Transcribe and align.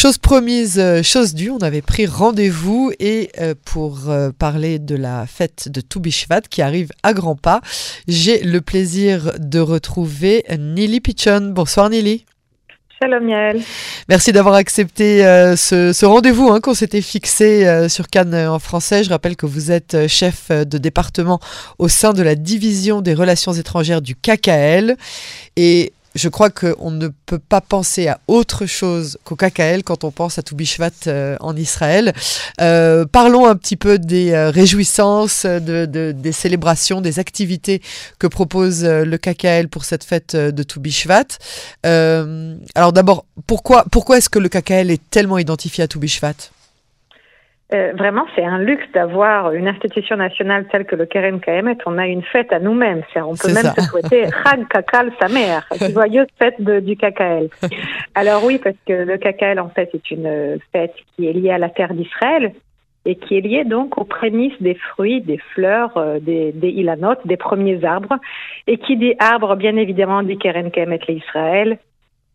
Chose 0.00 0.16
promise, 0.16 0.78
euh, 0.78 1.02
chose 1.02 1.34
due, 1.34 1.50
on 1.50 1.58
avait 1.58 1.82
pris 1.82 2.06
rendez-vous 2.06 2.92
et 3.00 3.32
euh, 3.40 3.56
pour 3.64 4.08
euh, 4.08 4.30
parler 4.30 4.78
de 4.78 4.94
la 4.94 5.26
fête 5.26 5.68
de 5.68 5.80
Toubishvat 5.80 6.42
qui 6.42 6.62
arrive 6.62 6.92
à 7.02 7.12
grands 7.12 7.34
pas, 7.34 7.62
j'ai 8.06 8.44
le 8.44 8.60
plaisir 8.60 9.32
de 9.40 9.58
retrouver 9.58 10.44
Nili 10.56 11.00
Pichon. 11.00 11.50
Bonsoir 11.52 11.90
Nili. 11.90 12.26
Shalom 13.02 13.28
Yael. 13.28 13.60
Merci 14.08 14.30
d'avoir 14.30 14.54
accepté 14.54 15.18
ce, 15.56 15.92
ce, 15.92 16.06
rendez-vous 16.06 16.48
hein, 16.48 16.60
qu'on 16.60 16.74
s'était 16.74 17.00
fixé 17.00 17.88
sur 17.88 18.06
Cannes 18.06 18.34
en 18.34 18.60
français. 18.60 19.02
Je 19.02 19.10
rappelle 19.10 19.34
que 19.34 19.46
vous 19.46 19.72
êtes 19.72 20.06
chef 20.06 20.50
de 20.50 20.78
département 20.78 21.40
au 21.78 21.88
sein 21.88 22.12
de 22.12 22.22
la 22.22 22.36
division 22.36 23.00
des 23.00 23.14
relations 23.14 23.52
étrangères 23.52 24.02
du 24.02 24.14
KKL 24.14 24.96
et 25.56 25.92
je 26.18 26.28
crois 26.28 26.50
qu'on 26.50 26.90
ne 26.90 27.08
peut 27.26 27.38
pas 27.38 27.60
penser 27.60 28.08
à 28.08 28.20
autre 28.26 28.66
chose 28.66 29.18
qu'au 29.24 29.36
KKL 29.36 29.84
quand 29.84 30.04
on 30.04 30.10
pense 30.10 30.38
à 30.38 30.42
Toubishvat 30.42 30.90
euh, 31.06 31.36
en 31.40 31.56
Israël. 31.56 32.12
Euh, 32.60 33.06
parlons 33.06 33.46
un 33.46 33.54
petit 33.54 33.76
peu 33.76 33.98
des 33.98 34.32
euh, 34.32 34.50
réjouissances, 34.50 35.46
de, 35.46 35.86
des 35.86 36.32
célébrations, 36.32 37.00
des 37.00 37.18
activités 37.18 37.80
que 38.18 38.26
propose 38.26 38.84
le 38.84 39.16
KKL 39.16 39.68
pour 39.68 39.84
cette 39.84 40.04
fête 40.04 40.34
de 40.34 40.62
Toubishvat. 40.62 41.38
alors 41.84 42.92
d'abord, 42.92 43.24
pourquoi, 43.46 43.84
pourquoi 43.90 44.18
est-ce 44.18 44.28
que 44.28 44.38
le 44.38 44.48
KKL 44.48 44.90
est 44.90 45.10
tellement 45.10 45.38
identifié 45.38 45.84
à 45.84 45.88
Toubishvat 45.88 46.34
euh, 47.70 47.92
vraiment, 47.94 48.24
c'est 48.34 48.44
un 48.44 48.58
luxe 48.58 48.86
d'avoir 48.94 49.52
une 49.52 49.68
institution 49.68 50.16
nationale 50.16 50.66
telle 50.72 50.86
que 50.86 50.96
le 50.96 51.04
Keren 51.04 51.38
Kaemet. 51.38 51.76
On 51.84 51.98
a 51.98 52.06
une 52.06 52.22
fête 52.22 52.50
à 52.50 52.60
nous-mêmes. 52.60 53.02
On 53.16 53.34
peut 53.34 53.52
même 53.52 53.72
se 53.76 53.82
souhaiter 53.82 54.24
Chag 54.44 54.66
Kakal 54.68 55.12
Samer, 55.20 55.60
joyeuse 55.92 56.28
fête 56.38 56.58
du 56.60 56.96
KKL. 56.96 57.50
Alors 58.14 58.42
oui, 58.44 58.58
parce 58.58 58.76
que 58.86 58.94
le 58.94 59.18
KKL, 59.18 59.60
en 59.60 59.68
fait, 59.68 59.90
est 59.94 60.10
une 60.10 60.58
fête 60.72 60.94
qui 61.14 61.28
est 61.28 61.32
liée 61.34 61.50
à 61.50 61.58
la 61.58 61.68
terre 61.68 61.92
d'Israël 61.92 62.52
et 63.04 63.16
qui 63.16 63.36
est 63.36 63.40
liée 63.40 63.64
donc 63.64 63.98
aux 63.98 64.04
prémices 64.04 64.60
des 64.60 64.74
fruits, 64.74 65.20
des 65.20 65.38
fleurs, 65.54 65.96
euh, 65.96 66.18
des, 66.20 66.52
des 66.52 66.68
ilanotes, 66.68 67.26
des 67.26 67.36
premiers 67.36 67.84
arbres, 67.84 68.16
et 68.66 68.78
qui 68.78 68.96
dit 68.96 69.14
arbre, 69.18 69.56
bien 69.56 69.76
évidemment, 69.76 70.22
dit 70.22 70.36
Keren 70.36 70.70
Kaemet 70.70 71.00
l'Israël, 71.08 71.78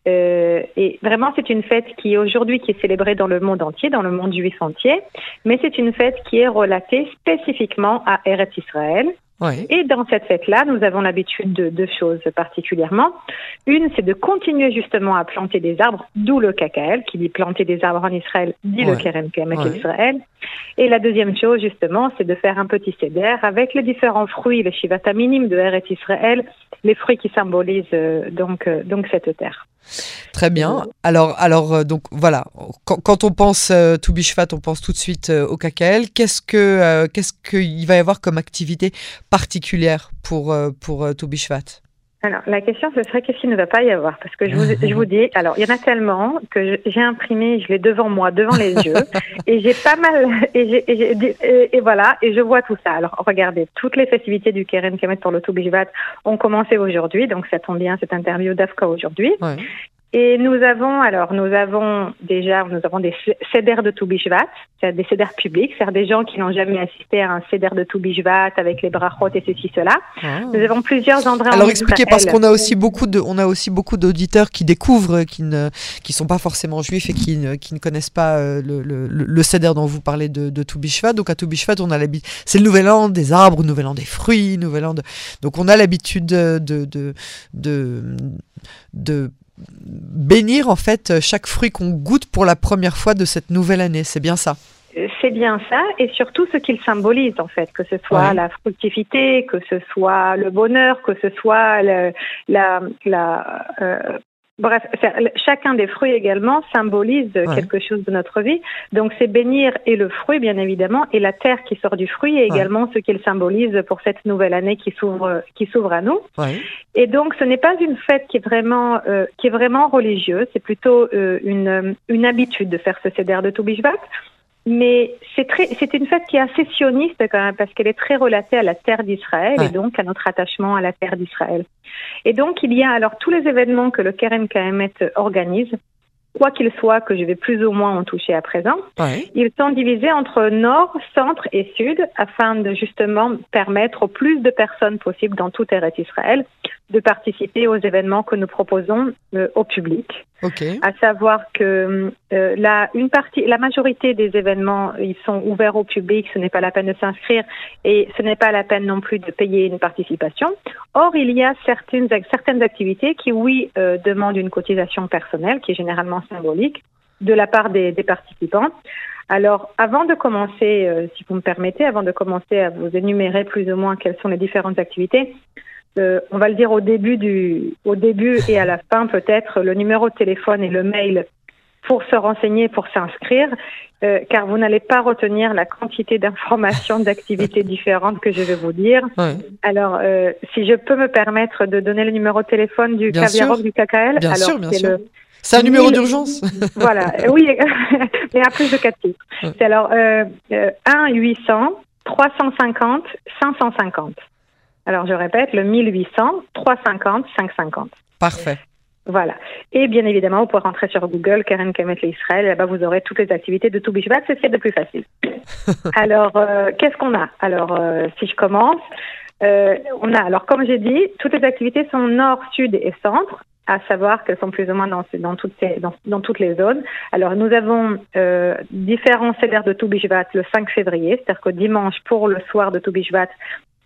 euh, 0.06 0.62
et 0.76 0.98
vraiment, 1.02 1.32
c'est 1.34 1.48
une 1.48 1.62
fête 1.62 1.86
qui 1.96 2.16
aujourd'hui 2.16 2.60
qui 2.60 2.72
est 2.72 2.80
célébrée 2.80 3.14
dans 3.14 3.26
le 3.26 3.40
monde 3.40 3.62
entier, 3.62 3.90
dans 3.90 4.02
le 4.02 4.10
monde 4.10 4.34
juif 4.34 4.60
entier, 4.60 5.00
mais 5.44 5.58
c'est 5.62 5.78
une 5.78 5.92
fête 5.92 6.16
qui 6.28 6.38
est 6.38 6.48
relatée 6.48 7.08
spécifiquement 7.20 8.02
à 8.06 8.20
Eretz 8.26 8.56
Israël. 8.56 9.08
Et 9.68 9.84
dans 9.84 10.06
cette 10.06 10.24
fête-là, 10.24 10.64
nous 10.66 10.82
avons 10.84 11.00
l'habitude 11.00 11.52
de 11.52 11.68
deux 11.68 11.88
choses 11.98 12.20
particulièrement. 12.34 13.12
Une, 13.66 13.90
c'est 13.94 14.04
de 14.04 14.12
continuer 14.12 14.72
justement 14.72 15.16
à 15.16 15.24
planter 15.24 15.60
des 15.60 15.80
arbres, 15.80 16.06
d'où 16.14 16.40
le 16.40 16.52
KKL, 16.52 17.02
qui 17.04 17.18
dit 17.18 17.28
planter 17.28 17.64
des 17.64 17.84
arbres 17.84 18.04
en 18.04 18.12
Israël, 18.12 18.54
dit 18.62 18.84
le 18.84 18.96
Kerem 18.96 19.30
Kemek 19.30 19.76
Israël. 19.76 20.20
Et 20.78 20.88
la 20.88 20.98
deuxième 20.98 21.36
chose, 21.36 21.60
justement, 21.60 22.10
c'est 22.16 22.26
de 22.26 22.34
faire 22.34 22.58
un 22.58 22.66
petit 22.66 22.96
céder 23.00 23.34
avec 23.42 23.74
les 23.74 23.82
différents 23.82 24.26
fruits, 24.26 24.62
les 24.62 24.72
shivata 24.72 25.12
minimes 25.12 25.48
de 25.48 25.56
Eretz 25.56 25.90
Israël, 25.90 26.44
les 26.84 26.94
fruits 26.94 27.18
qui 27.18 27.30
symbolisent 27.34 27.84
euh, 27.92 28.30
donc, 28.30 28.66
euh, 28.66 28.82
donc 28.84 29.06
cette 29.10 29.36
terre. 29.36 29.66
Très 30.34 30.50
bien. 30.50 30.82
Alors, 31.04 31.36
alors 31.38 31.72
euh, 31.72 31.84
donc 31.84 32.02
voilà, 32.10 32.44
quand, 32.84 33.22
on 33.22 33.30
pense 33.30 33.70
euh, 33.70 33.96
to 33.96 34.12
on 34.52 34.60
pense 34.60 34.80
tout 34.80 34.90
de 34.90 34.96
suite 34.96 35.30
euh, 35.30 35.46
au 35.46 35.56
KKL. 35.56 36.10
Qu'est-ce 36.12 36.42
que 36.42 37.06
qu'est-ce 37.06 37.32
qu'il 37.32 37.86
va 37.86 37.94
y 37.94 37.98
avoir 37.98 38.20
comme 38.20 38.36
activité 38.36 38.90
particulière 39.30 40.10
pour 40.22 40.54
pour 40.80 41.14
to 41.14 41.28
alors, 42.26 42.40
la 42.46 42.62
question, 42.62 42.90
ce 42.94 43.02
serait 43.02 43.20
qu'est-ce 43.20 43.38
qu'il 43.38 43.50
ne 43.50 43.56
va 43.56 43.66
pas 43.66 43.82
y 43.82 43.90
avoir? 43.90 44.16
Parce 44.16 44.34
que 44.36 44.48
je 44.48 44.54
vous, 44.54 44.64
je 44.64 44.94
vous 44.94 45.04
dis, 45.04 45.28
alors, 45.34 45.58
il 45.58 45.68
y 45.68 45.70
en 45.70 45.74
a 45.74 45.76
tellement 45.76 46.40
que 46.50 46.80
j'ai 46.86 47.02
imprimé, 47.02 47.60
je 47.60 47.68
l'ai 47.68 47.78
devant 47.78 48.08
moi, 48.08 48.30
devant 48.30 48.56
les 48.56 48.72
yeux, 48.72 48.94
et 49.46 49.60
j'ai 49.60 49.74
pas 49.74 49.96
mal, 49.96 50.48
et, 50.54 50.62
et, 50.88 51.76
et, 51.76 51.80
voilà, 51.80 52.16
et 52.22 52.32
je 52.32 52.40
vois 52.40 52.62
tout 52.62 52.78
ça. 52.82 52.92
Alors, 52.92 53.14
regardez, 53.26 53.68
toutes 53.74 53.96
les 53.96 54.06
festivités 54.06 54.52
du 54.52 54.64
Keren 54.64 54.96
Kemet 54.96 55.16
pour 55.16 55.32
le 55.32 55.42
Toubishvat 55.42 55.84
ont 56.24 56.38
commencé 56.38 56.78
aujourd'hui, 56.78 57.28
donc 57.28 57.46
ça 57.48 57.58
tombe 57.58 57.78
bien, 57.78 57.98
cette 58.00 58.14
interview 58.14 58.54
d'AFCA 58.54 58.88
aujourd'hui. 58.88 59.34
Ouais. 59.42 59.56
Et 60.16 60.38
nous 60.38 60.62
avons, 60.62 61.00
alors, 61.00 61.32
nous 61.32 61.52
avons 61.52 62.14
déjà, 62.22 62.62
nous 62.62 62.78
avons 62.84 63.00
des 63.00 63.12
cédères 63.52 63.82
de 63.82 63.90
Toubishvat, 63.90 64.46
c'est 64.80 64.92
des 64.92 65.04
cédères 65.10 65.34
publics, 65.36 65.72
c'est-à-dire 65.76 65.92
des 65.92 66.06
gens 66.06 66.22
qui 66.22 66.38
n'ont 66.38 66.52
jamais 66.52 66.78
assisté 66.78 67.20
à 67.20 67.32
un 67.32 67.42
cédère 67.50 67.74
de 67.74 67.82
Toubishvat 67.82 68.52
avec 68.56 68.80
les 68.82 68.90
brachot 68.90 69.26
et 69.34 69.42
ceci, 69.44 69.72
cela. 69.74 69.96
Ah. 70.22 70.42
Nous 70.52 70.60
avons 70.60 70.82
plusieurs 70.82 71.26
endroits. 71.26 71.52
Alors, 71.52 71.68
expliquez, 71.68 72.06
parce 72.06 72.26
qu'on 72.26 72.44
a 72.44 72.50
aussi 72.50 72.76
beaucoup 72.76 73.08
de, 73.08 73.18
on 73.18 73.38
a 73.38 73.46
aussi 73.46 73.70
beaucoup 73.70 73.96
d'auditeurs 73.96 74.50
qui 74.50 74.64
découvrent, 74.64 75.24
qui 75.24 75.42
ne, 75.42 75.68
qui 76.04 76.12
sont 76.12 76.28
pas 76.28 76.38
forcément 76.38 76.80
juifs 76.80 77.10
et 77.10 77.12
qui 77.12 77.36
ne, 77.36 77.56
qui 77.56 77.74
ne 77.74 77.80
connaissent 77.80 78.08
pas 78.10 78.36
euh, 78.36 78.62
le, 78.64 78.82
le, 78.82 79.08
le 79.08 79.42
cédère 79.42 79.74
dont 79.74 79.86
vous 79.86 80.00
parlez 80.00 80.28
de, 80.28 80.48
de 80.48 80.62
Toubishvat. 80.62 81.12
Donc, 81.12 81.28
à 81.28 81.34
Toubishvat, 81.34 81.80
on 81.80 81.90
a 81.90 81.98
l'habitude, 81.98 82.30
c'est 82.46 82.58
le 82.58 82.64
nouvel 82.64 82.88
an 82.88 83.08
des 83.08 83.32
arbres, 83.32 83.64
nouvel 83.64 83.88
an 83.88 83.94
des 83.94 84.04
fruits, 84.04 84.58
nouvel 84.58 84.84
an 84.84 84.94
de, 84.94 85.02
donc 85.42 85.58
on 85.58 85.66
a 85.66 85.76
l'habitude 85.76 86.26
de, 86.26 86.60
de, 86.60 86.84
de, 86.84 87.14
de, 87.52 88.16
de 88.92 89.32
bénir 89.58 90.68
en 90.68 90.76
fait 90.76 91.20
chaque 91.20 91.46
fruit 91.46 91.70
qu'on 91.70 91.90
goûte 91.90 92.26
pour 92.26 92.44
la 92.44 92.56
première 92.56 92.96
fois 92.96 93.14
de 93.14 93.24
cette 93.24 93.50
nouvelle 93.50 93.80
année. 93.80 94.04
C'est 94.04 94.20
bien 94.20 94.36
ça 94.36 94.56
c'est 95.20 95.30
bien 95.30 95.60
ça, 95.68 95.82
et 95.98 96.08
surtout 96.14 96.46
ce 96.52 96.58
qu'il 96.58 96.80
symbolise 96.82 97.34
en 97.38 97.48
fait, 97.48 97.72
que 97.72 97.82
ce 97.84 97.96
soit 98.06 98.32
la 98.34 98.48
fructivité, 98.48 99.44
que 99.46 99.58
ce 99.68 99.80
soit 99.92 100.36
le 100.36 100.50
bonheur, 100.50 101.02
que 101.02 101.12
ce 101.20 101.30
soit 101.30 101.82
la, 101.82 102.12
la 103.04 103.66
euh, 103.80 104.18
Bref, 104.58 104.84
chacun 105.44 105.74
des 105.74 105.88
fruits 105.88 106.12
également 106.12 106.62
symbolise 106.72 107.32
quelque 107.32 107.80
chose 107.80 108.04
de 108.04 108.12
notre 108.12 108.40
vie. 108.40 108.60
Donc 108.92 109.12
c'est 109.18 109.26
bénir 109.26 109.76
et 109.84 109.96
le 109.96 110.08
fruit, 110.08 110.38
bien 110.38 110.56
évidemment, 110.58 111.06
et 111.12 111.18
la 111.18 111.32
terre 111.32 111.64
qui 111.64 111.74
sort 111.76 111.96
du 111.96 112.06
fruit 112.06 112.38
est 112.38 112.46
également 112.46 112.88
ce 112.94 113.00
qu'il 113.00 113.20
symbolise 113.24 113.82
pour 113.88 114.00
cette 114.02 114.24
nouvelle 114.24 114.54
année 114.54 114.76
qui 114.76 114.92
s'ouvre, 114.92 115.42
qui 115.56 115.66
s'ouvre 115.66 115.92
à 115.92 116.02
nous. 116.02 116.20
Et 116.94 117.08
donc 117.08 117.34
ce 117.40 117.42
n'est 117.42 117.56
pas 117.56 117.74
une 117.80 117.96
fête 117.96 118.26
qui 118.28 118.36
est 118.36 118.44
vraiment, 118.44 119.00
euh, 119.08 119.26
qui 119.38 119.48
est 119.48 119.50
vraiment 119.50 119.88
religieuse. 119.88 120.46
C'est 120.52 120.62
plutôt 120.62 121.08
euh, 121.12 121.40
une, 121.42 121.96
une 122.08 122.24
habitude 122.24 122.68
de 122.68 122.78
faire 122.78 122.98
ce 123.02 123.10
céder 123.10 123.40
de 123.42 123.50
Toubishvat. 123.50 123.98
Mais 124.66 125.14
c'est 125.36 125.94
une 125.94 126.06
fête 126.06 126.22
qui 126.28 126.36
est 126.36 126.40
assez 126.40 126.64
sioniste 126.76 127.22
quand 127.30 127.38
même 127.38 127.54
parce 127.54 127.72
qu'elle 127.74 127.86
est 127.86 127.98
très 127.98 128.16
relatée 128.16 128.56
à 128.56 128.62
la 128.62 128.74
terre 128.74 129.04
d'Israël 129.04 129.60
et 129.62 129.68
donc 129.68 129.98
à 129.98 130.02
notre 130.02 130.26
attachement 130.26 130.74
à 130.74 130.80
la 130.80 130.92
terre 130.92 131.16
d'Israël. 131.16 131.64
Et 132.24 132.32
donc 132.32 132.62
il 132.62 132.72
y 132.72 132.82
a 132.82 132.90
alors 132.90 133.18
tous 133.18 133.30
les 133.30 133.46
événements 133.46 133.90
que 133.90 134.00
le 134.00 134.12
Keren 134.12 134.48
Kaemet 134.48 134.94
organise 135.16 135.70
quoi 136.38 136.50
qu'il 136.50 136.72
soit, 136.80 137.00
que 137.00 137.16
je 137.16 137.24
vais 137.24 137.36
plus 137.36 137.64
ou 137.64 137.72
moins 137.72 137.96
en 137.96 138.04
toucher 138.04 138.34
à 138.34 138.42
présent, 138.42 138.76
ils 139.34 139.50
sont 139.58 139.70
divisés 139.70 140.10
entre 140.10 140.48
nord, 140.48 140.96
centre 141.14 141.46
et 141.52 141.72
sud 141.76 142.04
afin 142.16 142.56
de 142.56 142.74
justement 142.74 143.32
permettre 143.52 144.02
au 144.02 144.08
plus 144.08 144.40
de 144.40 144.50
personnes 144.50 144.98
possibles 144.98 145.36
dans 145.36 145.50
tout 145.50 145.66
Eretz 145.70 145.96
Israël 145.98 146.44
de 146.90 147.00
participer 147.00 147.66
aux 147.66 147.76
événements 147.76 148.22
que 148.22 148.36
nous 148.36 148.46
proposons 148.46 149.12
euh, 149.34 149.48
au 149.54 149.64
public. 149.64 150.26
À 150.82 150.92
savoir 151.00 151.40
que 151.54 152.12
euh, 152.34 152.54
la, 152.58 152.90
une 152.92 153.08
partie, 153.08 153.46
la 153.46 153.56
majorité 153.56 154.12
des 154.12 154.36
événements, 154.36 154.92
ils 154.96 155.16
sont 155.24 155.42
ouverts 155.46 155.74
au 155.74 155.84
public, 155.84 156.26
ce 156.34 156.38
n'est 156.38 156.50
pas 156.50 156.60
la 156.60 156.70
peine 156.70 156.86
de 156.86 156.94
s'inscrire 157.00 157.44
et 157.84 158.08
ce 158.16 158.22
n'est 158.22 158.36
pas 158.36 158.52
la 158.52 158.62
peine 158.62 158.84
non 158.84 159.00
plus 159.00 159.18
de 159.18 159.30
payer 159.30 159.64
une 159.64 159.78
participation. 159.78 160.54
Or, 160.92 161.16
il 161.16 161.30
y 161.30 161.42
a 161.42 161.54
certaines, 161.64 162.08
certaines 162.30 162.62
activités 162.62 163.14
qui, 163.14 163.32
oui, 163.32 163.70
euh, 163.78 163.96
demandent 164.04 164.36
une 164.36 164.50
cotisation 164.50 165.08
personnelle, 165.08 165.60
qui 165.60 165.72
est 165.72 165.74
généralement 165.74 166.22
symbolique, 166.28 166.84
de 167.22 167.32
la 167.32 167.46
part 167.46 167.70
des, 167.70 167.92
des 167.92 168.02
participants. 168.02 168.68
Alors, 169.30 169.70
avant 169.78 170.04
de 170.04 170.12
commencer, 170.12 170.86
euh, 170.86 171.06
si 171.16 171.24
vous 171.26 171.36
me 171.36 171.40
permettez, 171.40 171.86
avant 171.86 172.02
de 172.02 172.12
commencer 172.12 172.60
à 172.60 172.68
vous 172.68 172.94
énumérer 172.94 173.44
plus 173.44 173.72
ou 173.72 173.76
moins 173.76 173.96
quelles 173.96 174.18
sont 174.20 174.28
les 174.28 174.36
différentes 174.36 174.78
activités, 174.78 175.34
euh, 175.98 176.20
on 176.30 176.38
va 176.38 176.48
le 176.48 176.54
dire 176.54 176.72
au 176.72 176.80
début 176.80 177.16
du, 177.16 177.74
au 177.84 177.96
début 177.96 178.38
et 178.48 178.58
à 178.58 178.64
la 178.64 178.78
fin 178.92 179.06
peut-être 179.06 179.60
le 179.60 179.74
numéro 179.74 180.08
de 180.08 180.14
téléphone 180.14 180.62
et 180.62 180.68
le 180.68 180.82
mail 180.82 181.26
pour 181.86 182.02
se 182.04 182.16
renseigner, 182.16 182.68
pour 182.68 182.86
s'inscrire, 182.88 183.48
euh, 184.02 184.20
car 184.28 184.46
vous 184.46 184.58
n'allez 184.58 184.80
pas 184.80 185.00
retenir 185.02 185.54
la 185.54 185.64
quantité 185.66 186.18
d'informations, 186.18 186.98
d'activités 186.98 187.62
différentes 187.62 188.20
que 188.20 188.32
je 188.32 188.42
vais 188.42 188.54
vous 188.54 188.72
dire. 188.72 189.02
Alors, 189.62 189.98
euh, 190.02 190.32
si 190.52 190.66
je 190.66 190.74
peux 190.74 190.96
me 190.96 191.08
permettre 191.08 191.66
de 191.66 191.80
donner 191.80 192.04
le 192.04 192.10
numéro 192.10 192.42
de 192.42 192.46
téléphone 192.46 192.96
du 192.96 193.12
Caviar 193.12 193.56
du 193.58 193.72
KKL, 193.72 194.18
bien 194.20 194.32
alors 194.32 194.72
c'est 194.72 194.86
C'est 195.42 195.56
un 195.58 195.62
numéro 195.62 195.90
d'urgence. 195.90 196.40
Voilà, 196.74 197.12
oui, 197.28 197.46
mais 198.34 198.40
à 198.40 198.50
plus 198.50 198.70
de 198.72 198.76
quatre 198.78 198.98
titres. 198.98 199.24
C'est 199.42 199.62
alors 199.62 199.90
euh, 199.92 200.24
1 200.86 201.12
800 201.12 201.74
350 202.04 203.04
550. 203.42 204.14
Alors, 204.86 205.06
je 205.06 205.14
répète, 205.14 205.52
le 205.52 205.64
1800 205.64 206.42
350 206.54 207.26
550. 207.36 207.90
Parfait. 208.18 208.58
Voilà. 209.06 209.34
Et 209.72 209.86
bien 209.86 210.06
évidemment, 210.06 210.40
vous 210.40 210.46
pouvez 210.46 210.62
rentrer 210.62 210.88
sur 210.88 211.06
Google, 211.08 211.44
Karen 211.44 211.72
Kemet 211.72 211.98
Israël, 212.02 212.46
là-bas 212.46 212.64
vous 212.64 212.82
aurez 212.82 213.02
toutes 213.02 213.18
les 213.18 213.30
activités 213.30 213.68
de 213.68 213.78
Toubishvat, 213.78 214.22
c'est 214.26 214.36
ce 214.36 214.40
qui 214.40 214.46
est 214.46 214.50
le 214.50 214.58
plus 214.58 214.72
facile. 214.72 215.04
alors, 215.96 216.32
euh, 216.36 216.70
qu'est-ce 216.78 216.96
qu'on 216.96 217.14
a? 217.14 217.28
Alors, 217.40 217.78
euh, 217.78 218.06
si 218.18 218.26
je 218.26 218.34
commence, 218.34 218.80
euh, 219.42 219.76
on 220.00 220.14
a, 220.14 220.22
alors 220.22 220.46
comme 220.46 220.64
j'ai 220.64 220.78
dit, 220.78 221.08
toutes 221.18 221.34
les 221.34 221.44
activités 221.44 221.86
sont 221.90 222.08
nord, 222.08 222.40
sud 222.52 222.74
et 222.74 222.94
centre. 223.02 223.44
à 223.66 223.78
savoir 223.88 224.24
qu'elles 224.24 224.38
sont 224.38 224.50
plus 224.50 224.70
ou 224.70 224.74
moins 224.74 224.88
dans, 224.88 225.04
dans, 225.18 225.36
toutes, 225.36 225.54
ces, 225.60 225.80
dans, 225.80 225.94
dans, 226.06 226.20
toutes 226.20 226.38
les 226.38 226.54
zones. 226.54 226.82
Alors, 227.12 227.34
nous 227.34 227.52
avons 227.52 227.98
différents 228.70 229.34
cédères 229.40 229.64
de 229.64 229.72
Toubishvat 229.74 230.26
le 230.34 230.44
5 230.54 230.70
février, 230.70 231.16
c'est-à-dire 231.16 231.40
que 231.40 231.50
dimanche, 231.50 231.96
pour 232.04 232.28
le 232.28 232.40
soir 232.50 232.72
de 232.72 232.78
Toubishvat, 232.78 233.28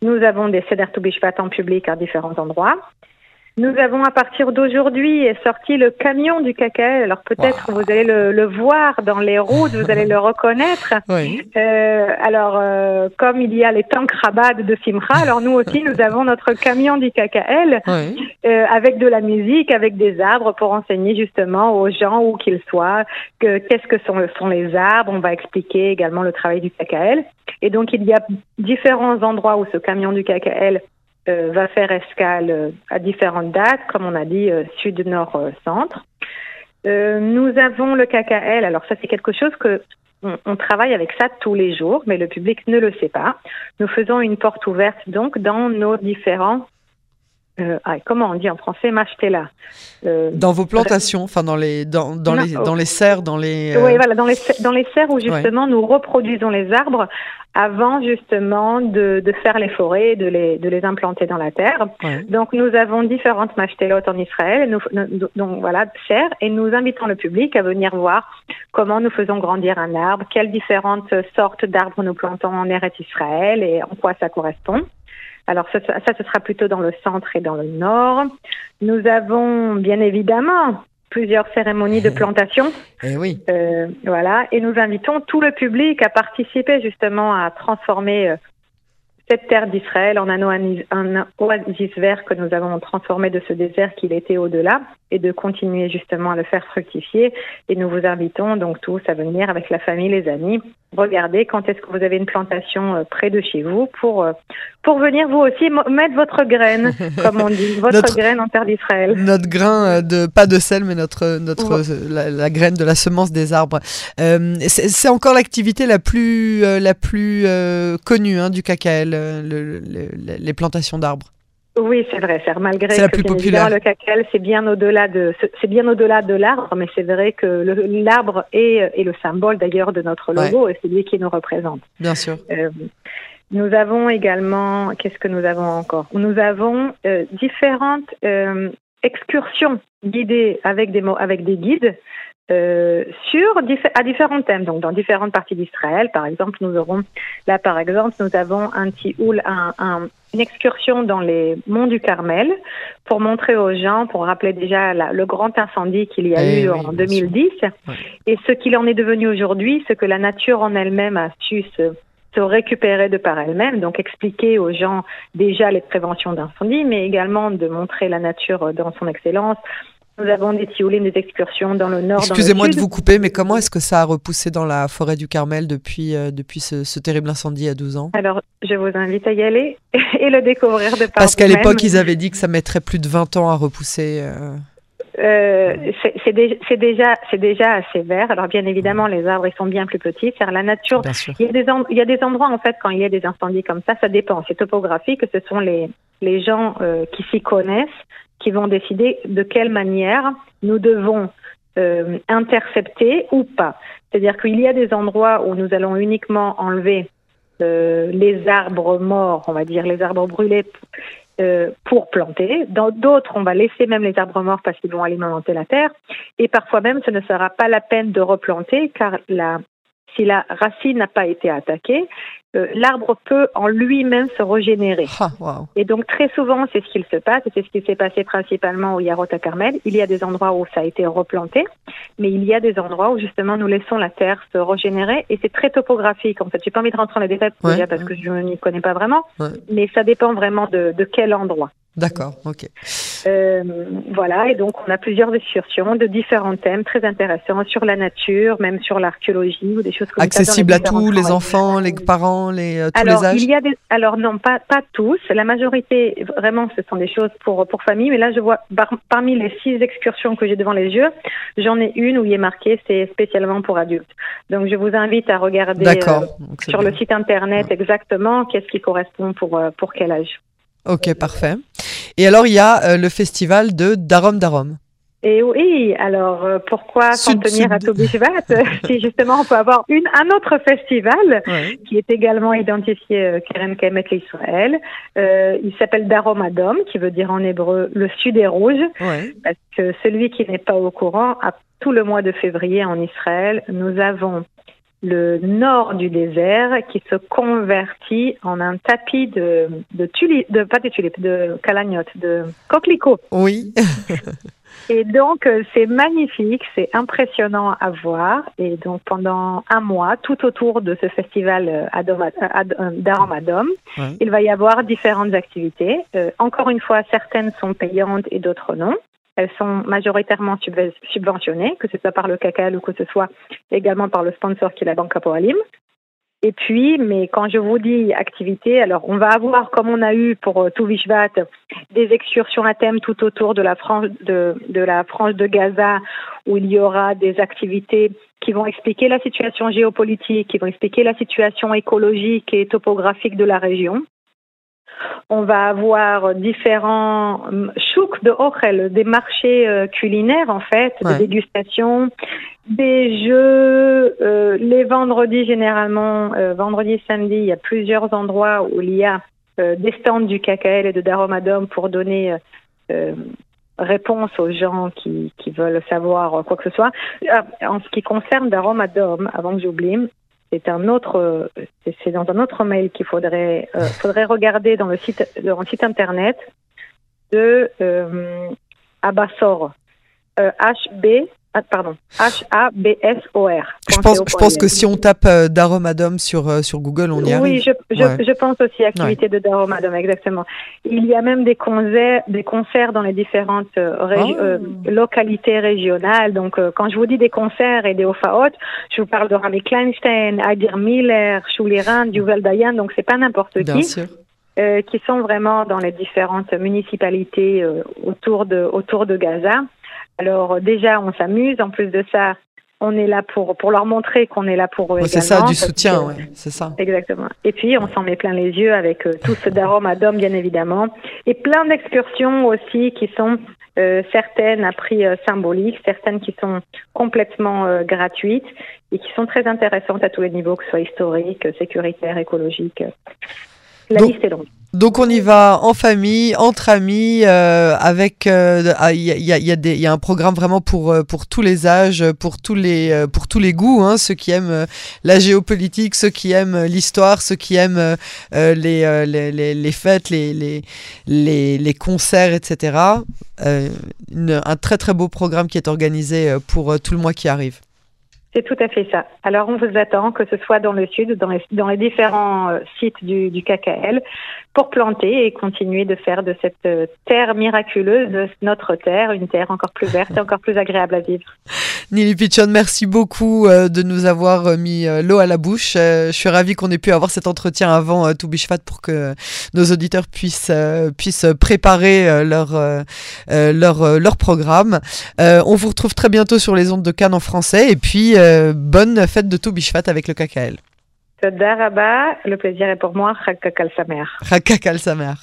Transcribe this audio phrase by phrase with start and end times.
[0.02, 2.76] nous avons des cédères Toubishvat en public à différents endroits.
[3.58, 7.02] Nous avons à partir d'aujourd'hui sorti le camion du KKL.
[7.02, 10.94] Alors peut-être vous allez le, voir dans les routes, vous allez le reconnaître.
[11.08, 11.40] Oui.
[11.56, 15.82] Euh, alors euh, comme il y a les tanks rabat de Simra, alors nous aussi
[15.82, 20.72] nous avons notre camion du KKL euh, avec de la musique, avec des arbres pour
[20.72, 23.04] enseigner justement aux gens où qu'ils soient
[23.40, 25.12] que qu'est-ce que sont, sont les arbres.
[25.12, 27.24] On va expliquer également le travail du KKL.
[27.62, 28.20] Et donc il y a
[28.58, 30.82] différents endroits où ce camion du KKL
[31.28, 35.38] euh, va faire escale euh, à différentes dates, comme on a dit, euh, sud, nord,
[35.64, 36.04] centre.
[36.84, 38.64] nous avons le KKL.
[38.64, 39.82] Alors ça, c'est quelque chose que
[40.22, 43.36] on, travaille avec ça tous les jours, mais le public ne le sait pas.
[43.78, 46.66] Nous faisons une porte ouverte donc dans nos différents
[47.84, 49.50] ah, comment on dit en français Machetela.
[50.04, 53.76] dans vos plantations, enfin dans les dans, dans les dans les serres, dans les.
[53.76, 57.08] Oui, voilà, dans les dans les serres où justement nous reproduisons les arbres
[57.58, 61.88] avant justement de, de, faire les forêts, de les, de les implanter dans la terre.
[62.28, 67.16] Donc nous avons différentes machtelotes en Israël, nous, donc voilà, serres, et nous invitons le
[67.16, 68.30] public à venir voir
[68.70, 73.64] comment nous faisons grandir un arbre, quelles différentes sortes d'arbres nous plantons en Eretz Israël
[73.64, 74.82] et en quoi ça correspond.
[75.48, 78.24] Alors ça, ça, ce sera plutôt dans le centre et dans le nord.
[78.82, 82.66] Nous avons bien évidemment plusieurs cérémonies de plantation.
[83.02, 83.40] Et eh oui.
[83.48, 88.36] Euh, voilà, et nous invitons tout le public à participer justement à transformer euh,
[89.30, 94.12] cette terre d'Israël en un oasis vert que nous avons transformé de ce désert qu'il
[94.12, 94.80] était au-delà
[95.10, 97.32] et de continuer justement à le faire fructifier.
[97.68, 100.60] Et nous vous invitons donc tous à venir avec la famille, les amis,
[100.96, 104.32] regarder quand est-ce que vous avez une plantation euh, près de chez vous pour, euh,
[104.82, 106.92] pour venir vous aussi mettre votre graine,
[107.22, 109.14] comme on dit, votre graine en terre d'Israël.
[109.16, 113.32] Notre grain euh, de, pas de sel, mais notre, notre, la, graine de la semence
[113.32, 113.80] des arbres.
[114.18, 117.46] c'est encore l'activité la plus, la plus
[118.04, 121.32] connue hein, du KKL, les plantations d'arbres.
[121.78, 122.42] Oui, c'est vrai.
[122.44, 123.70] C'est malgré que la plus populaire.
[123.70, 127.46] le cacao, c'est bien au-delà de, c'est bien au-delà de l'arbre, mais c'est vrai que
[127.46, 131.80] l'arbre est, est, le symbole d'ailleurs de notre logo et c'est lui qui nous représente.
[132.00, 132.36] Bien sûr.
[132.50, 132.70] Euh,
[133.50, 136.06] nous avons également, qu'est-ce que nous avons encore?
[136.12, 138.70] Nous avons euh, différentes euh,
[139.02, 141.96] excursions guidées avec des avec des guides
[142.50, 143.58] euh, sur
[143.94, 146.10] à différents thèmes, donc dans différentes parties d'Israël.
[146.12, 147.02] Par exemple, nous aurons
[147.46, 152.00] là, par exemple, nous avons un tioul, un, un, une excursion dans les monts du
[152.00, 152.50] Carmel
[153.04, 156.70] pour montrer aux gens, pour rappeler déjà le grand incendie qu'il y a eh eu
[156.70, 157.50] en 2010
[158.26, 161.64] et ce qu'il en est devenu aujourd'hui, ce que la nature en elle-même a su
[161.76, 161.92] se,
[162.34, 165.04] se récupérer de par elle-même, donc expliquer aux gens
[165.34, 169.58] déjà les préventions d'incendie, mais également de montrer la nature dans son excellence,
[170.18, 172.20] nous avons des tioulines, des excursions dans le nord.
[172.20, 175.28] Excusez-moi de vous couper, mais comment est-ce que ça a repoussé dans la forêt du
[175.28, 178.10] Carmel depuis, euh, depuis ce, terrible incendie a 12 ans?
[178.14, 179.76] Alors, je vous invite à y aller
[180.20, 182.98] et le découvrir de par Parce qu'à l'époque, ils avaient dit que ça mettrait plus
[182.98, 184.20] de 20 ans à repousser.
[184.22, 184.56] Euh...
[185.18, 185.92] Euh,
[186.24, 188.30] c'est déjà, déjà assez vert.
[188.30, 190.32] Alors bien évidemment, les arbres ils sont bien plus petits.
[190.38, 191.02] Car la nature,
[191.40, 193.08] il y, a des il y a des endroits en fait quand il y a
[193.08, 194.44] des incendies comme ça, ça dépend.
[194.46, 195.22] C'est topographique.
[195.32, 197.88] Ce sont les les gens euh, qui s'y connaissent
[198.40, 200.32] qui vont décider de quelle manière
[200.62, 201.28] nous devons
[201.76, 203.76] euh, intercepter ou pas.
[204.10, 207.08] C'est-à-dire qu'il y a des endroits où nous allons uniquement enlever
[207.60, 210.64] euh, les arbres morts, on va dire les arbres brûlés
[211.84, 212.64] pour planter.
[212.68, 215.90] Dans d'autres, on va laisser même les arbres morts parce qu'ils vont alimenter la terre.
[216.36, 219.18] Et parfois même, ce ne sera pas la peine de replanter car
[220.16, 222.08] si la racine n'a pas été attaquée,
[222.56, 225.06] euh, l'arbre peut en lui-même se régénérer.
[225.20, 225.30] Ah,
[225.76, 228.24] et donc très souvent, c'est ce qu'il se passe, et c'est ce qui s'est passé
[228.24, 229.78] principalement au Yarot à Carmel.
[229.84, 231.64] Il y a des endroits où ça a été replanté,
[232.18, 235.38] mais il y a des endroits où justement nous laissons la terre se régénérer, et
[235.42, 236.40] c'est très topographique.
[236.40, 238.56] En fait, j'ai pas envie de rentrer dans les détails déjà parce que je n'y
[238.56, 239.24] connais pas vraiment,
[239.70, 241.70] mais ça dépend vraiment de, de quel endroit.
[241.98, 242.64] D'accord, ok.
[243.26, 243.64] Euh,
[244.14, 248.56] voilà, et donc on a plusieurs excursions de différents thèmes très intéressants sur la nature,
[248.60, 250.26] même sur l'archéologie ou des choses comme ça.
[250.26, 253.54] Accessible à tous, les enfants, les parents, les, euh, tous alors, les âges il y
[253.54, 255.18] a des, Alors non, pas, pas tous.
[255.30, 258.10] La majorité, vraiment, ce sont des choses pour, pour famille.
[258.10, 258.60] Mais là, je vois
[259.08, 261.08] parmi les six excursions que j'ai devant les yeux,
[261.56, 264.14] j'en ai une où il est marqué c'est spécialement pour adultes.
[264.50, 266.20] Donc je vous invite à regarder euh,
[266.68, 270.40] sur le site internet exactement qu'est-ce qui correspond pour, pour quel âge.
[270.86, 271.56] Ok, parfait.
[272.18, 274.76] Et alors, il y a euh, le festival de Darom Darom.
[275.22, 278.44] Et oui, alors euh, pourquoi s'en tenir à Tobishvat
[278.86, 281.42] si justement on peut avoir une, un autre festival
[281.88, 284.78] qui est également identifié euh, Keren Kemet Israël.
[285.16, 288.80] Euh, il s'appelle Daromadom, qui veut dire en hébreu le sud est rouge,
[289.42, 293.00] parce que celui qui n'est pas au courant, à tout le mois de février en
[293.00, 294.44] Israël, nous avons
[295.02, 300.78] le nord du désert qui se convertit en un tapis de, de tulipes, de, pas
[300.78, 303.20] de tulipes, de calagnottes, de coquelicots.
[303.30, 303.72] Oui.
[304.90, 308.42] Et donc, euh, c'est magnifique, c'est impressionnant à voir.
[308.58, 312.30] Et donc, pendant un mois, tout autour de ce festival euh,
[312.80, 313.66] euh, d'Aromadom,
[314.20, 315.98] il va y avoir différentes activités.
[316.38, 318.94] encore une fois, certaines sont payantes et d'autres non.
[319.38, 320.58] Elles sont majoritairement
[321.12, 323.28] subventionnées, que ce soit par le CACAL ou que ce soit
[323.70, 325.54] également par le sponsor qui est la Banque Apoalim.
[326.42, 330.12] Et puis, mais quand je vous dis activité, alors on va avoir, comme on a
[330.12, 331.30] eu pour euh, Touvishvat,
[331.92, 335.98] des excursions à thème tout autour de la frange de, de la frange de Gaza,
[336.46, 341.04] où il y aura des activités qui vont expliquer la situation géopolitique, qui vont expliquer
[341.04, 344.02] la situation écologique et topographique de la région.
[345.30, 347.42] On va avoir différents
[347.76, 352.10] chouks de Ochel, des marchés euh, culinaires en fait, des dégustations,
[352.66, 354.16] des jeux.
[354.20, 358.94] Euh, les vendredis généralement, euh, vendredi et samedi, il y a plusieurs endroits où il
[358.94, 359.20] y a
[359.58, 362.36] des stands du KKL et de Daromadom pour donner
[363.76, 366.92] réponse aux gens qui, qui, veulent savoir quoi que ce soit.
[367.62, 369.98] En ce qui concerne Daromadom, avant que j'oublie,
[370.50, 371.50] c'est un autre,
[371.84, 375.66] c'est dans un autre mail qu'il faudrait, euh, faudrait regarder dans le site, dans le
[375.66, 376.36] site internet
[377.32, 378.48] de euh,
[379.02, 379.72] Abassor,
[380.40, 381.28] euh, HB
[381.58, 383.66] ah, pardon, H-A-B-S-O-R.
[383.88, 387.24] Je pense, je pense que si on tape euh, Daromadom sur, euh, sur Google, on
[387.24, 387.42] y arrive.
[387.42, 390.44] Oui, je, je, je, pense aussi activité de Daromadom, exactement.
[390.84, 394.90] Il y a même des concerts, des concerts dans les différentes euh, ah.
[394.90, 396.32] localités régionales.
[396.32, 398.54] Donc, quand je vous dis des concerts et des Ofaot,
[398.94, 403.62] je vous parle de Rami Kleinstein, Adir Miller, Shuliran, Yuval Dayan, donc c'est pas n'importe
[403.64, 403.84] qui.
[403.84, 404.04] Sûr.
[404.88, 407.64] qui sont vraiment dans les différentes municipalités
[408.02, 409.62] autour de autour de Gaza.
[410.18, 411.60] Alors déjà, on s'amuse.
[411.60, 412.34] En plus de ça,
[412.80, 415.02] on est là pour, pour leur montrer qu'on est là pour eux.
[415.06, 416.74] c'est ça, du soutien, oui, c'est ça.
[416.78, 417.28] Exactement.
[417.44, 420.16] Et puis, on s'en met plein les yeux avec euh, tout ce darom à dom,
[420.16, 420.88] bien évidemment.
[421.26, 423.38] Et plein d'excursions aussi qui sont
[423.78, 426.60] euh, certaines à prix euh, symbolique, certaines qui sont
[426.92, 428.46] complètement gratuites
[428.92, 432.82] et qui sont très intéressantes à tous les niveaux, que ce soit historique, sécuritaire, écologique.
[433.90, 434.46] La liste est longue.
[434.74, 439.50] Donc on y va en famille, entre amis, euh, avec il euh, y, a, y,
[439.50, 443.06] a y, a, un programme vraiment pour euh, pour tous les âges, pour tous les
[443.10, 444.66] pour tous les goûts, hein, ceux qui aiment
[445.04, 447.96] la géopolitique, ceux qui aiment l'histoire, ceux qui aiment
[448.32, 448.54] les,
[449.06, 450.62] les, les, les, fêtes, les, les,
[451.06, 452.76] les, les concerts, etc.
[453.38, 457.60] un très très beau programme qui est organisé pour tout le mois qui arrive.
[458.38, 459.04] C'est tout à fait ça.
[459.24, 463.02] Alors on vous attend, que ce soit dans le sud, dans les, différents euh, sites
[463.02, 464.00] du, du KKL,
[464.54, 469.50] pour planter et continuer de faire de cette euh, terre miraculeuse notre terre une terre
[469.50, 471.24] encore plus verte et encore plus agréable à vivre.
[471.90, 475.74] Nili Pichon, merci beaucoup euh, de nous avoir mis l'eau à la bouche.
[475.74, 479.14] Je suis ravie qu'on ait pu avoir cet entretien avant Toubishvat pour que
[479.54, 480.52] nos auditeurs puissent,
[480.96, 482.84] puissent préparer leur,
[483.28, 484.80] leur, leur programme.
[485.18, 488.52] On vous retrouve très bientôt sur les ondes de Cannes en français et puis euh,
[488.54, 490.56] bonne fête de Bishvat avec le KKL.
[491.22, 493.14] Le plaisir est pour moi.
[493.24, 494.04] Chakakal Samer.
[494.22, 495.14] Chakakal Samer.